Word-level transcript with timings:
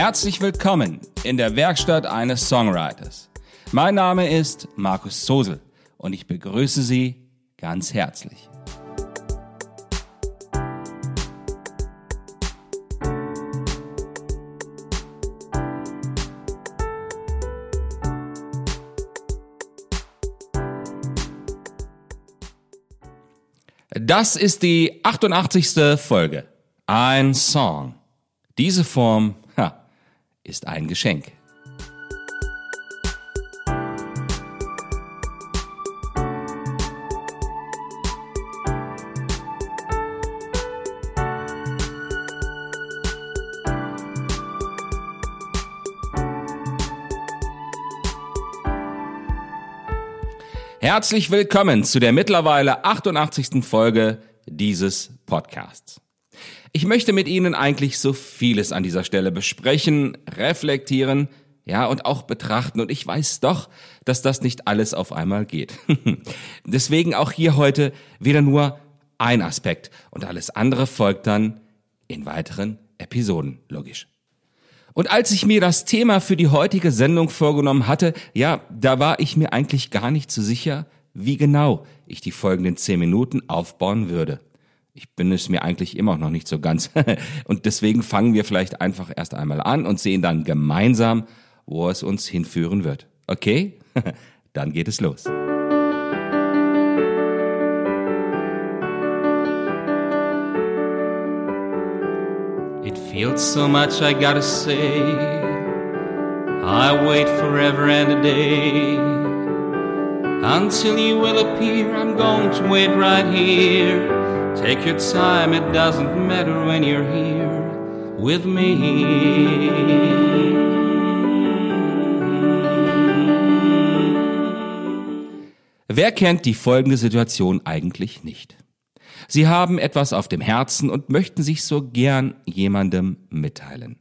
Herzlich 0.00 0.40
willkommen 0.40 1.00
in 1.24 1.36
der 1.36 1.56
Werkstatt 1.56 2.06
eines 2.06 2.48
Songwriters. 2.48 3.28
Mein 3.72 3.96
Name 3.96 4.30
ist 4.30 4.68
Markus 4.76 5.26
Sosel 5.26 5.58
und 5.96 6.12
ich 6.12 6.28
begrüße 6.28 6.82
Sie 6.82 7.16
ganz 7.56 7.92
herzlich. 7.92 8.48
Das 23.90 24.36
ist 24.36 24.62
die 24.62 25.00
88. 25.02 26.00
Folge. 26.00 26.46
Ein 26.86 27.34
Song. 27.34 27.96
Diese 28.58 28.84
Form 28.84 29.34
ist 30.48 30.66
ein 30.66 30.88
Geschenk. 30.88 31.32
Herzlich 50.80 51.30
willkommen 51.30 51.84
zu 51.84 52.00
der 52.00 52.12
mittlerweile 52.12 52.84
88. 52.84 53.62
Folge 53.62 54.22
dieses 54.46 55.10
Podcasts. 55.26 56.00
Ich 56.72 56.84
möchte 56.84 57.12
mit 57.12 57.28
Ihnen 57.28 57.54
eigentlich 57.54 57.98
so 57.98 58.12
vieles 58.12 58.72
an 58.72 58.82
dieser 58.82 59.04
Stelle 59.04 59.32
besprechen, 59.32 60.16
reflektieren, 60.36 61.28
ja, 61.64 61.86
und 61.86 62.06
auch 62.06 62.22
betrachten. 62.22 62.80
Und 62.80 62.90
ich 62.90 63.06
weiß 63.06 63.40
doch, 63.40 63.68
dass 64.04 64.22
das 64.22 64.40
nicht 64.40 64.66
alles 64.66 64.94
auf 64.94 65.12
einmal 65.12 65.44
geht. 65.44 65.74
Deswegen 66.66 67.14
auch 67.14 67.30
hier 67.32 67.56
heute 67.56 67.92
wieder 68.18 68.42
nur 68.42 68.78
ein 69.18 69.42
Aspekt 69.42 69.90
und 70.10 70.24
alles 70.24 70.50
andere 70.50 70.86
folgt 70.86 71.26
dann 71.26 71.60
in 72.06 72.24
weiteren 72.24 72.78
Episoden, 72.98 73.60
logisch. 73.68 74.08
Und 74.94 75.10
als 75.10 75.30
ich 75.30 75.46
mir 75.46 75.60
das 75.60 75.84
Thema 75.84 76.20
für 76.20 76.36
die 76.36 76.48
heutige 76.48 76.90
Sendung 76.90 77.28
vorgenommen 77.28 77.86
hatte, 77.86 78.14
ja, 78.32 78.62
da 78.70 78.98
war 78.98 79.20
ich 79.20 79.36
mir 79.36 79.52
eigentlich 79.52 79.90
gar 79.90 80.10
nicht 80.10 80.30
so 80.30 80.42
sicher, 80.42 80.86
wie 81.14 81.36
genau 81.36 81.84
ich 82.06 82.20
die 82.20 82.32
folgenden 82.32 82.76
zehn 82.76 82.98
Minuten 82.98 83.48
aufbauen 83.48 84.08
würde. 84.08 84.40
Ich 84.98 85.14
bin 85.14 85.30
es 85.30 85.48
mir 85.48 85.62
eigentlich 85.62 85.96
immer 85.96 86.18
noch 86.18 86.28
nicht 86.28 86.48
so 86.48 86.58
ganz. 86.58 86.90
und 87.44 87.66
deswegen 87.66 88.02
fangen 88.02 88.34
wir 88.34 88.44
vielleicht 88.44 88.80
einfach 88.80 89.12
erst 89.14 89.32
einmal 89.32 89.60
an 89.60 89.86
und 89.86 90.00
sehen 90.00 90.22
dann 90.22 90.42
gemeinsam, 90.42 91.28
wo 91.66 91.88
es 91.88 92.02
uns 92.02 92.26
hinführen 92.26 92.82
wird. 92.82 93.06
Okay? 93.28 93.78
dann 94.54 94.72
geht 94.72 94.88
es 94.88 95.00
los. 95.00 95.26
It 102.84 102.98
feels 103.12 103.52
so 103.52 103.68
much 103.68 104.02
I 104.02 104.14
gotta 104.14 104.42
say. 104.42 105.12
I 106.64 107.06
wait 107.06 107.28
forever 107.28 107.88
and 107.88 108.14
a 108.14 108.20
day. 108.20 108.96
Until 110.42 110.98
you 110.98 111.20
will 111.20 111.38
appear, 111.38 111.94
I'm 111.94 112.16
going 112.16 112.50
to 112.50 112.68
wait 112.68 112.88
right 112.88 113.32
here. 113.32 114.17
Take 114.60 114.84
your 114.84 114.98
time, 114.98 115.54
it 115.54 115.72
doesn't 115.72 116.26
matter 116.26 116.66
when 116.66 116.82
you're 116.82 117.04
here 117.04 118.18
with 118.18 118.44
me. 118.44 119.70
Wer 125.88 126.12
kennt 126.12 126.44
die 126.44 126.54
folgende 126.54 126.96
Situation 126.96 127.60
eigentlich 127.64 128.24
nicht? 128.24 128.56
Sie 129.28 129.46
haben 129.46 129.78
etwas 129.78 130.12
auf 130.12 130.28
dem 130.28 130.40
Herzen 130.40 130.90
und 130.90 131.08
möchten 131.08 131.42
sich 131.42 131.62
so 131.62 131.82
gern 131.82 132.34
jemandem 132.44 133.16
mitteilen. 133.30 133.96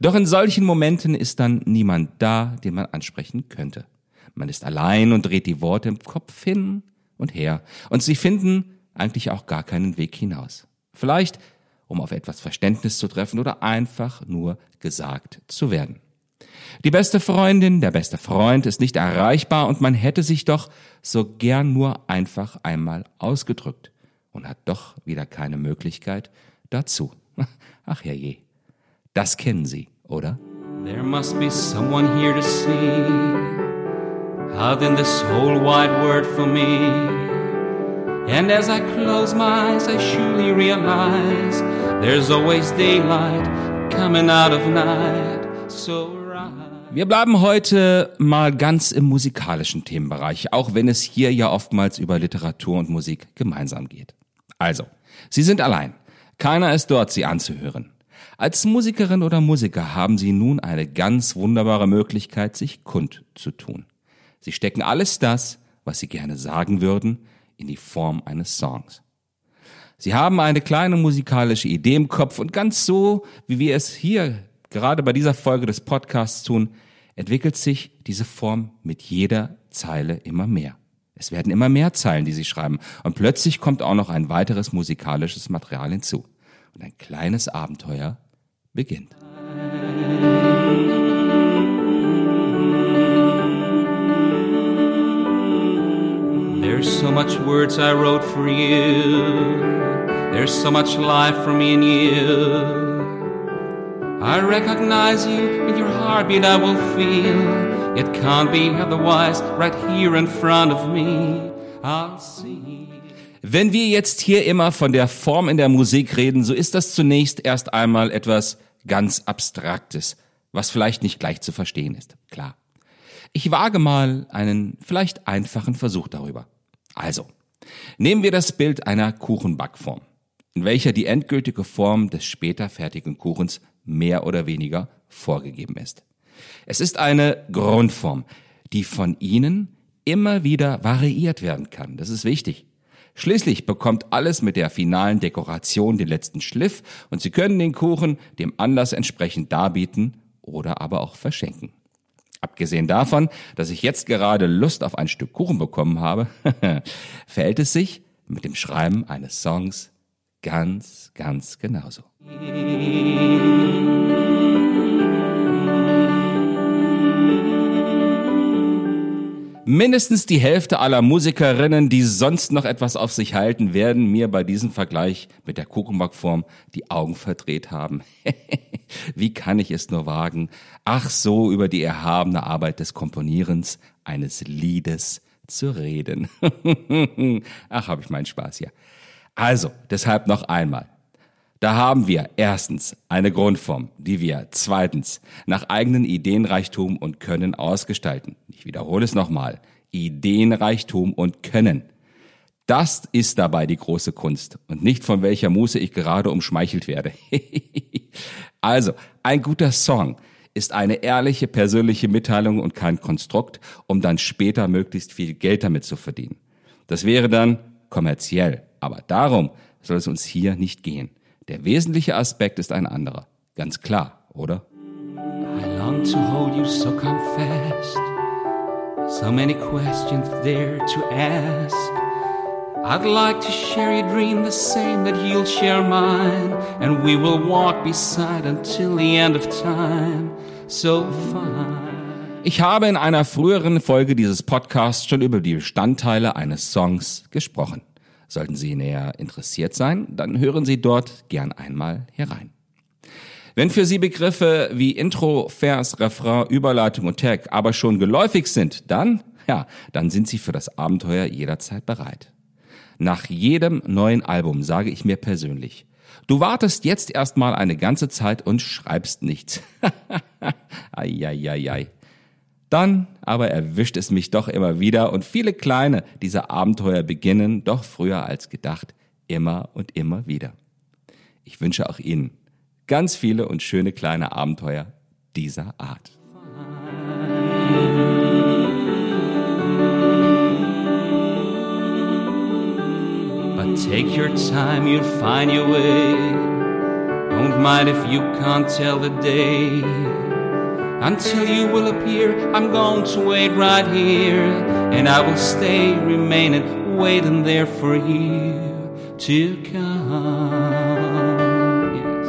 Doch 0.00 0.14
in 0.14 0.26
solchen 0.26 0.64
Momenten 0.64 1.14
ist 1.14 1.40
dann 1.40 1.62
niemand 1.64 2.10
da, 2.18 2.56
den 2.62 2.74
man 2.74 2.86
ansprechen 2.86 3.48
könnte. 3.48 3.86
Man 4.34 4.48
ist 4.48 4.64
allein 4.64 5.12
und 5.12 5.26
dreht 5.26 5.46
die 5.46 5.60
Worte 5.60 5.88
im 5.88 5.98
Kopf 5.98 6.44
hin 6.44 6.84
und 7.16 7.34
her, 7.34 7.62
und 7.90 8.02
sie 8.02 8.14
finden 8.14 8.77
eigentlich 8.98 9.30
auch 9.30 9.46
gar 9.46 9.62
keinen 9.62 9.96
Weg 9.96 10.14
hinaus. 10.14 10.66
Vielleicht, 10.92 11.38
um 11.86 12.00
auf 12.00 12.12
etwas 12.12 12.40
Verständnis 12.40 12.98
zu 12.98 13.08
treffen 13.08 13.38
oder 13.38 13.62
einfach 13.62 14.26
nur 14.26 14.58
gesagt 14.80 15.40
zu 15.48 15.70
werden. 15.70 16.00
Die 16.84 16.90
beste 16.90 17.20
Freundin, 17.20 17.80
der 17.80 17.90
beste 17.90 18.18
Freund 18.18 18.66
ist 18.66 18.80
nicht 18.80 18.96
erreichbar 18.96 19.68
und 19.68 19.80
man 19.80 19.94
hätte 19.94 20.22
sich 20.22 20.44
doch 20.44 20.70
so 21.02 21.24
gern 21.24 21.72
nur 21.72 22.08
einfach 22.08 22.58
einmal 22.62 23.04
ausgedrückt 23.18 23.90
und 24.32 24.48
hat 24.48 24.58
doch 24.64 24.94
wieder 25.04 25.26
keine 25.26 25.56
Möglichkeit 25.56 26.30
dazu. 26.70 27.12
Ach 27.86 28.04
ja 28.04 28.12
je, 28.12 28.38
das 29.14 29.36
kennen 29.36 29.66
Sie, 29.66 29.88
oder? 30.04 30.38
There 30.84 31.02
must 31.02 31.38
be 31.38 31.50
someone 31.50 32.08
here 32.18 32.34
to 32.34 32.42
see 32.42 33.02
how 34.56 34.78
then 34.78 34.96
this 34.96 35.22
whole 35.24 35.58
wide 35.60 35.90
world 36.02 36.24
for 36.24 36.46
me. 36.46 37.17
And 38.28 38.50
as 38.50 38.68
I 38.68 38.80
close 38.80 39.34
my 39.34 39.44
eyes, 39.44 39.88
I 39.88 39.98
surely 39.98 40.52
realize 40.52 41.60
there's 42.02 42.30
always 42.30 42.70
daylight 42.72 43.46
coming 43.90 44.28
out 44.28 44.52
of 44.52 44.66
night. 44.66 45.70
So 45.70 46.18
wir 46.90 47.06
bleiben 47.06 47.42
heute 47.42 48.14
mal 48.18 48.56
ganz 48.56 48.92
im 48.92 49.04
musikalischen 49.04 49.84
Themenbereich, 49.84 50.52
auch 50.54 50.72
wenn 50.72 50.88
es 50.88 51.02
hier 51.02 51.32
ja 51.32 51.50
oftmals 51.50 51.98
über 51.98 52.18
Literatur 52.18 52.78
und 52.78 52.88
Musik 52.88 53.34
gemeinsam 53.34 53.88
geht. 53.88 54.14
Also, 54.58 54.84
Sie 55.28 55.42
sind 55.42 55.60
allein. 55.60 55.94
Keiner 56.38 56.72
ist 56.72 56.90
dort, 56.90 57.12
Sie 57.12 57.26
anzuhören. 57.26 57.92
Als 58.38 58.64
Musikerin 58.64 59.22
oder 59.22 59.42
Musiker 59.42 59.94
haben 59.94 60.16
Sie 60.16 60.32
nun 60.32 60.60
eine 60.60 60.86
ganz 60.86 61.36
wunderbare 61.36 61.86
Möglichkeit, 61.86 62.56
sich 62.56 62.84
kundzutun. 62.84 63.84
Sie 64.40 64.52
stecken 64.52 64.80
alles 64.80 65.18
das, 65.18 65.58
was 65.84 65.98
Sie 65.98 66.08
gerne 66.08 66.36
sagen 66.36 66.80
würden, 66.80 67.18
in 67.58 67.66
die 67.66 67.76
Form 67.76 68.22
eines 68.24 68.56
Songs. 68.56 69.02
Sie 69.98 70.14
haben 70.14 70.40
eine 70.40 70.60
kleine 70.60 70.96
musikalische 70.96 71.68
Idee 71.68 71.96
im 71.96 72.08
Kopf 72.08 72.38
und 72.38 72.52
ganz 72.52 72.86
so, 72.86 73.26
wie 73.46 73.58
wir 73.58 73.76
es 73.76 73.92
hier 73.92 74.44
gerade 74.70 75.02
bei 75.02 75.12
dieser 75.12 75.34
Folge 75.34 75.66
des 75.66 75.80
Podcasts 75.80 76.42
tun, 76.44 76.70
entwickelt 77.16 77.56
sich 77.56 77.90
diese 78.06 78.24
Form 78.24 78.70
mit 78.82 79.02
jeder 79.02 79.56
Zeile 79.70 80.14
immer 80.14 80.46
mehr. 80.46 80.76
Es 81.14 81.32
werden 81.32 81.50
immer 81.50 81.68
mehr 81.68 81.92
Zeilen, 81.92 82.24
die 82.24 82.32
sie 82.32 82.44
schreiben. 82.44 82.78
Und 83.02 83.16
plötzlich 83.16 83.58
kommt 83.60 83.82
auch 83.82 83.94
noch 83.94 84.08
ein 84.08 84.28
weiteres 84.28 84.72
musikalisches 84.72 85.48
Material 85.48 85.90
hinzu. 85.90 86.24
Und 86.74 86.82
ein 86.82 86.96
kleines 86.96 87.48
Abenteuer 87.48 88.18
beginnt. 88.72 89.16
So 97.08 97.14
much 97.14 97.38
words 97.38 97.78
I 97.78 97.94
wrote 97.94 98.22
for 98.22 98.46
you. 98.46 99.62
There's 100.30 100.52
so 100.52 100.70
much 100.70 100.98
life 100.98 101.42
for 101.42 101.54
me 101.54 101.72
and 101.72 101.82
you. 101.82 102.20
I 104.20 104.40
recognize 104.40 105.26
you 105.26 105.68
in 105.68 105.78
your 105.78 105.88
heartbeat 105.88 106.44
I 106.44 106.56
will 106.56 106.76
feel. 106.94 107.38
It 107.96 108.12
can't 108.12 108.52
be 108.52 108.68
otherwise, 108.68 109.40
right 109.56 109.74
here 109.88 110.16
in 110.16 110.26
front 110.26 110.70
of 110.70 110.86
me. 110.90 111.50
I'll 111.82 112.18
see. 112.18 112.88
Wenn 113.40 113.72
wir 113.72 113.86
jetzt 113.86 114.20
hier 114.20 114.44
immer 114.44 114.70
von 114.70 114.92
der 114.92 115.08
Form 115.08 115.48
in 115.48 115.56
der 115.56 115.70
Musik 115.70 116.14
reden, 116.18 116.44
so 116.44 116.52
ist 116.52 116.74
das 116.74 116.94
zunächst 116.94 117.42
erst 117.42 117.72
einmal 117.72 118.10
etwas 118.10 118.58
ganz 118.86 119.22
Abstraktes, 119.24 120.18
was 120.52 120.68
vielleicht 120.68 121.02
nicht 121.02 121.18
gleich 121.18 121.40
zu 121.40 121.52
verstehen 121.52 121.94
ist. 121.94 122.16
Klar. 122.30 122.54
Ich 123.32 123.50
wage 123.50 123.78
mal 123.78 124.26
einen 124.28 124.76
vielleicht 124.82 125.26
einfachen 125.26 125.74
Versuch 125.74 126.08
darüber. 126.08 126.46
Also, 126.98 127.26
nehmen 127.96 128.22
wir 128.22 128.32
das 128.32 128.52
Bild 128.52 128.86
einer 128.86 129.12
Kuchenbackform, 129.12 130.00
in 130.54 130.64
welcher 130.64 130.92
die 130.92 131.06
endgültige 131.06 131.64
Form 131.64 132.10
des 132.10 132.24
später 132.24 132.68
fertigen 132.68 133.18
Kuchens 133.18 133.60
mehr 133.84 134.26
oder 134.26 134.46
weniger 134.46 134.88
vorgegeben 135.08 135.76
ist. 135.76 136.04
Es 136.66 136.80
ist 136.80 136.98
eine 136.98 137.44
Grundform, 137.50 138.24
die 138.72 138.84
von 138.84 139.16
Ihnen 139.20 139.76
immer 140.04 140.44
wieder 140.44 140.82
variiert 140.84 141.42
werden 141.42 141.70
kann. 141.70 141.96
Das 141.96 142.08
ist 142.08 142.24
wichtig. 142.24 142.66
Schließlich 143.14 143.66
bekommt 143.66 144.12
alles 144.12 144.42
mit 144.42 144.56
der 144.56 144.70
finalen 144.70 145.20
Dekoration 145.20 145.98
den 145.98 146.08
letzten 146.08 146.40
Schliff 146.40 146.82
und 147.10 147.20
Sie 147.20 147.30
können 147.30 147.58
den 147.58 147.72
Kuchen 147.72 148.18
dem 148.38 148.54
Anlass 148.56 148.92
entsprechend 148.92 149.52
darbieten 149.52 150.16
oder 150.40 150.80
aber 150.80 151.00
auch 151.00 151.16
verschenken. 151.16 151.72
Abgesehen 152.40 152.86
davon, 152.86 153.28
dass 153.56 153.70
ich 153.70 153.82
jetzt 153.82 154.06
gerade 154.06 154.46
Lust 154.46 154.84
auf 154.84 154.96
ein 154.96 155.08
Stück 155.08 155.32
Kuchen 155.32 155.58
bekommen 155.58 156.00
habe, 156.00 156.28
verhält 157.26 157.58
es 157.58 157.72
sich 157.72 158.02
mit 158.26 158.44
dem 158.44 158.54
Schreiben 158.54 159.08
eines 159.08 159.42
Songs 159.42 159.90
ganz, 160.42 161.10
ganz 161.14 161.58
genauso. 161.58 162.02
Mindestens 169.70 170.24
die 170.24 170.38
Hälfte 170.38 170.78
aller 170.78 171.02
Musikerinnen, 171.02 171.90
die 171.90 172.02
sonst 172.02 172.52
noch 172.52 172.64
etwas 172.64 172.96
auf 172.96 173.12
sich 173.12 173.34
halten, 173.34 173.74
werden 173.74 174.06
mir 174.06 174.28
bei 174.28 174.42
diesem 174.42 174.70
Vergleich 174.70 175.28
mit 175.44 175.58
der 175.58 175.66
Kuchenbackform 175.66 176.46
die 176.74 176.90
Augen 176.90 177.14
verdreht 177.14 177.70
haben. 177.70 178.00
Wie 179.14 179.34
kann 179.34 179.58
ich 179.58 179.70
es 179.70 179.90
nur 179.90 180.06
wagen, 180.06 180.48
ach 180.86 181.10
so 181.10 181.52
über 181.52 181.68
die 181.68 181.82
erhabene 181.82 182.44
Arbeit 182.44 182.80
des 182.80 182.94
Komponierens 182.94 183.78
eines 184.04 184.40
Liedes 184.40 185.20
zu 185.46 185.68
reden. 185.76 186.30
ach, 187.68 187.88
habe 187.88 188.00
ich 188.00 188.08
meinen 188.08 188.24
Spaß 188.24 188.56
hier. 188.56 188.72
Also, 189.34 189.70
deshalb 189.90 190.28
noch 190.28 190.44
einmal. 190.44 190.86
Da 191.60 191.74
haben 191.74 192.06
wir 192.06 192.30
erstens 192.36 192.96
eine 193.08 193.32
Grundform, 193.32 193.88
die 193.98 194.20
wir 194.20 194.48
zweitens 194.52 195.20
nach 195.46 195.68
eigenen 195.68 196.04
Ideenreichtum 196.04 196.96
und 196.96 197.18
Können 197.18 197.54
ausgestalten. 197.54 198.36
Ich 198.48 198.64
wiederhole 198.64 199.04
es 199.04 199.14
nochmal. 199.14 199.60
Ideenreichtum 199.90 201.12
und 201.12 201.42
Können. 201.42 201.82
Das 202.66 203.02
ist 203.12 203.38
dabei 203.38 203.66
die 203.66 203.76
große 203.76 204.12
Kunst 204.12 204.58
und 204.68 204.84
nicht 204.84 205.02
von 205.02 205.22
welcher 205.22 205.48
Muße 205.48 205.78
ich 205.78 205.92
gerade 205.92 206.30
umschmeichelt 206.30 206.86
werde. 206.86 207.12
also, 208.60 208.92
ein 209.22 209.42
guter 209.42 209.72
Song 209.72 210.16
ist 210.54 210.72
eine 210.72 211.02
ehrliche 211.02 211.48
persönliche 211.48 212.08
Mitteilung 212.08 212.60
und 212.60 212.74
kein 212.74 213.00
Konstrukt, 213.00 213.58
um 213.86 214.00
dann 214.00 214.18
später 214.18 214.68
möglichst 214.68 215.12
viel 215.12 215.32
Geld 215.32 215.64
damit 215.64 215.84
zu 215.84 215.96
verdienen. 215.96 216.36
Das 216.88 217.04
wäre 217.04 217.28
dann 217.28 217.58
kommerziell, 217.88 218.62
aber 218.80 219.02
darum 219.06 219.50
soll 219.80 219.96
es 219.96 220.06
uns 220.06 220.24
hier 220.24 220.54
nicht 220.54 220.82
gehen. 220.82 221.10
Der 221.48 221.64
wesentliche 221.64 222.14
Aspekt 222.14 222.58
ist 222.58 222.72
ein 222.72 222.86
anderer. 222.86 223.26
Ganz 223.54 223.80
klar, 223.80 224.24
oder? 224.34 224.66
I 225.16 225.78
long 225.78 226.04
to 226.04 226.18
hold 226.18 226.54
you, 226.54 226.66
so 226.66 226.90
come 226.92 227.18
fast. 227.34 227.98
So 229.18 229.32
many 229.32 229.54
questions 229.54 230.28
there 230.44 230.76
to 230.76 231.10
ask. 231.10 231.74
I'd 232.84 233.06
like 233.06 233.40
to 233.40 233.50
share 233.50 233.98
your 233.98 234.06
dream 234.12 234.44
the 234.44 234.50
same 234.50 235.04
that 235.04 235.16
you'll 235.24 235.46
share 235.46 235.82
mine. 235.82 236.54
And 236.80 237.02
we 237.02 237.16
will 237.16 237.40
walk 237.42 237.82
beside 237.82 238.46
until 238.46 238.94
the 238.96 239.16
end 239.16 239.34
of 239.34 239.48
time. 239.48 240.30
So 240.66 241.06
fine. 241.32 241.88
Ich 242.44 242.60
habe 242.60 242.88
in 242.88 242.96
einer 242.96 243.24
früheren 243.24 243.80
Folge 243.80 244.14
dieses 244.14 244.42
Podcasts 244.42 245.06
schon 245.06 245.22
über 245.22 245.40
die 245.40 245.54
Bestandteile 245.54 246.36
eines 246.36 246.72
Songs 246.72 247.24
gesprochen. 247.30 247.82
Sollten 248.28 248.56
Sie 248.56 248.74
näher 248.74 249.14
interessiert 249.18 249.74
sein, 249.74 250.06
dann 250.10 250.38
hören 250.38 250.66
Sie 250.66 250.80
dort 250.80 251.24
gern 251.30 251.52
einmal 251.52 252.06
herein. 252.12 252.50
Wenn 253.54 253.70
für 253.70 253.86
Sie 253.86 253.98
Begriffe 253.98 254.70
wie 254.72 254.92
Intro, 254.92 255.48
Vers, 255.48 255.98
Refrain, 255.98 256.46
Überleitung 256.48 257.06
und 257.06 257.18
Tag 257.18 257.48
aber 257.50 257.72
schon 257.72 257.98
geläufig 257.98 258.46
sind, 258.46 258.90
dann, 258.90 259.24
ja, 259.48 259.66
dann 259.92 260.10
sind 260.10 260.28
Sie 260.28 260.38
für 260.38 260.52
das 260.52 260.78
Abenteuer 260.78 261.24
jederzeit 261.24 261.84
bereit. 261.84 262.32
Nach 262.98 263.26
jedem 263.26 263.82
neuen 263.86 264.24
Album 264.24 264.62
sage 264.62 264.90
ich 264.90 265.04
mir 265.04 265.16
persönlich, 265.16 265.86
du 266.26 266.38
wartest 266.38 266.84
jetzt 266.84 267.12
erstmal 267.12 267.54
eine 267.54 267.76
ganze 267.76 268.08
Zeit 268.08 268.46
und 268.46 268.60
schreibst 268.60 269.22
nichts. 269.22 269.60
Eieiei. 270.92 271.88
Dann 272.70 273.06
aber 273.22 273.50
erwischt 273.50 273.96
es 273.96 274.10
mich 274.10 274.30
doch 274.30 274.48
immer 274.48 274.78
wieder 274.78 275.12
und 275.12 275.24
viele 275.24 275.52
kleine 275.52 276.04
dieser 276.20 276.50
Abenteuer 276.50 277.02
beginnen 277.02 277.64
doch 277.64 277.84
früher 277.84 278.26
als 278.26 278.50
gedacht 278.50 278.94
immer 279.26 279.70
und 279.74 279.96
immer 279.96 280.26
wieder. 280.26 280.52
Ich 281.44 281.60
wünsche 281.60 281.88
auch 281.88 281.98
Ihnen 281.98 282.30
ganz 282.86 283.16
viele 283.16 283.48
und 283.48 283.62
schöne 283.62 283.92
kleine 283.92 284.32
Abenteuer 284.32 284.86
dieser 285.36 285.74
Art. 285.78 286.12
But 293.56 293.76
take 293.76 294.08
your 294.14 294.34
time, 294.34 294.86
you'll 294.86 295.02
find 295.02 295.50
your 295.50 295.68
way. 295.68 296.14
Don't 297.30 297.62
mind 297.62 297.88
if 297.88 298.06
you 298.10 298.20
can't 298.40 298.68
tell 298.68 298.98
the 298.98 299.10
day. 299.22 300.17
Until 301.00 301.46
you 301.46 301.68
will 301.68 301.86
appear, 301.86 302.52
I'm 302.52 302.72
going 302.72 303.04
to 303.04 303.20
wait 303.20 303.50
right 303.50 303.86
here. 303.86 304.42
And 304.92 305.08
I 305.08 305.20
will 305.20 305.36
stay 305.36 305.96
remaining, 305.96 306.96
waiting 306.96 307.44
there 307.44 307.66
for 307.66 307.94
you 307.94 308.58
to 309.16 309.62
come. 309.62 310.50
Yes. 311.94 312.26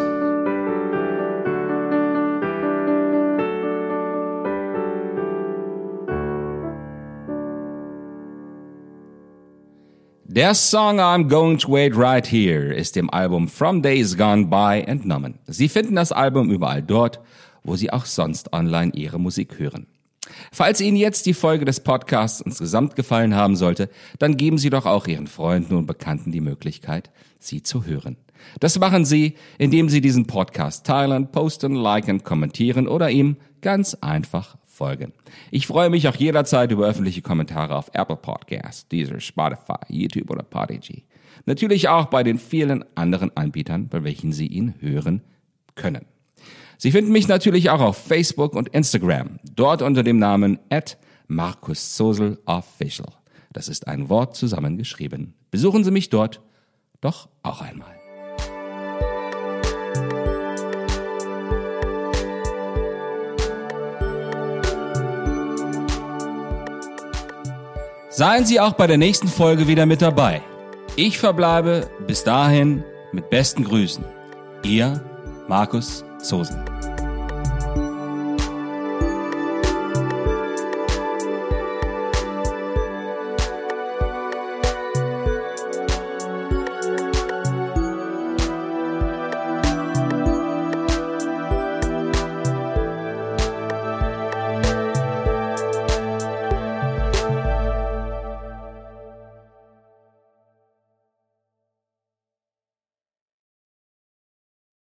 Der 10.25 10.53
Song 10.53 10.99
I'm 10.99 11.27
Going 11.27 11.57
to 11.57 11.71
Wait 11.71 11.95
Right 11.95 12.27
Here 12.27 12.71
ist 12.71 12.95
dem 12.95 13.09
Album 13.09 13.47
From 13.47 13.81
Days 13.81 14.15
Gone 14.15 14.45
By 14.45 14.83
entnommen. 14.85 15.39
Sie 15.47 15.67
finden 15.67 15.95
das 15.95 16.11
Album 16.11 16.51
überall 16.51 16.83
dort, 16.83 17.19
wo 17.63 17.75
Sie 17.75 17.91
auch 17.91 18.05
sonst 18.05 18.53
online 18.53 18.91
Ihre 18.95 19.19
Musik 19.19 19.59
hören. 19.59 19.87
Falls 20.51 20.81
Ihnen 20.81 20.97
jetzt 20.97 21.25
die 21.25 21.33
Folge 21.33 21.65
des 21.65 21.79
Podcasts 21.79 22.41
insgesamt 22.41 22.95
gefallen 22.95 23.35
haben 23.35 23.55
sollte, 23.55 23.89
dann 24.19 24.37
geben 24.37 24.57
Sie 24.57 24.69
doch 24.69 24.85
auch 24.85 25.07
Ihren 25.07 25.27
Freunden 25.27 25.75
und 25.75 25.85
Bekannten 25.87 26.31
die 26.31 26.41
Möglichkeit, 26.41 27.09
sie 27.39 27.63
zu 27.63 27.85
hören. 27.85 28.17
Das 28.59 28.79
machen 28.79 29.05
Sie, 29.05 29.35
indem 29.57 29.89
Sie 29.89 30.01
diesen 30.01 30.27
Podcast 30.27 30.85
teilen, 30.85 31.31
posten, 31.31 31.75
liken, 31.75 32.23
kommentieren 32.23 32.87
oder 32.87 33.09
ihm 33.09 33.37
ganz 33.61 33.95
einfach 33.95 34.57
folgen. 34.65 35.11
Ich 35.51 35.67
freue 35.67 35.89
mich 35.89 36.07
auch 36.07 36.15
jederzeit 36.15 36.71
über 36.71 36.87
öffentliche 36.87 37.21
Kommentare 37.21 37.75
auf 37.75 37.91
Apple 37.93 38.15
Podcasts, 38.15 38.87
Deezer, 38.87 39.19
Spotify, 39.19 39.79
YouTube 39.89 40.29
oder 40.29 40.43
Podigy. 40.43 41.03
Natürlich 41.45 41.89
auch 41.89 42.05
bei 42.05 42.23
den 42.23 42.37
vielen 42.37 42.85
anderen 42.95 43.35
Anbietern, 43.35 43.89
bei 43.89 44.03
welchen 44.03 44.31
Sie 44.31 44.47
ihn 44.47 44.75
hören 44.79 45.21
können. 45.75 46.05
Sie 46.81 46.91
finden 46.93 47.11
mich 47.11 47.27
natürlich 47.27 47.69
auch 47.71 47.81
auf 47.81 47.97
Facebook 47.97 48.55
und 48.55 48.69
Instagram, 48.69 49.41
dort 49.53 49.81
unter 49.81 50.01
dem 50.01 50.17
Namen 50.17 50.59
at 50.69 50.97
Markus 51.27 51.93
Zosel 51.95 52.39
Official. 52.45 53.11
Das 53.51 53.67
ist 53.67 53.89
ein 53.89 54.07
Wort 54.07 54.37
zusammengeschrieben. 54.37 55.33
Besuchen 55.51 55.83
Sie 55.83 55.91
mich 55.91 56.09
dort 56.09 56.41
doch 57.01 57.27
auch 57.43 57.59
einmal. 57.59 57.93
Seien 68.09 68.45
Sie 68.45 68.61
auch 68.61 68.73
bei 68.73 68.87
der 68.87 68.97
nächsten 68.97 69.27
Folge 69.27 69.67
wieder 69.67 69.85
mit 69.85 70.01
dabei. 70.01 70.41
Ich 70.95 71.19
verbleibe 71.19 71.89
bis 72.07 72.23
dahin 72.23 72.85
mit 73.11 73.29
besten 73.29 73.65
Grüßen. 73.65 74.05
Ihr 74.63 75.03
Markus 75.49 76.05
Soßen. 76.21 76.57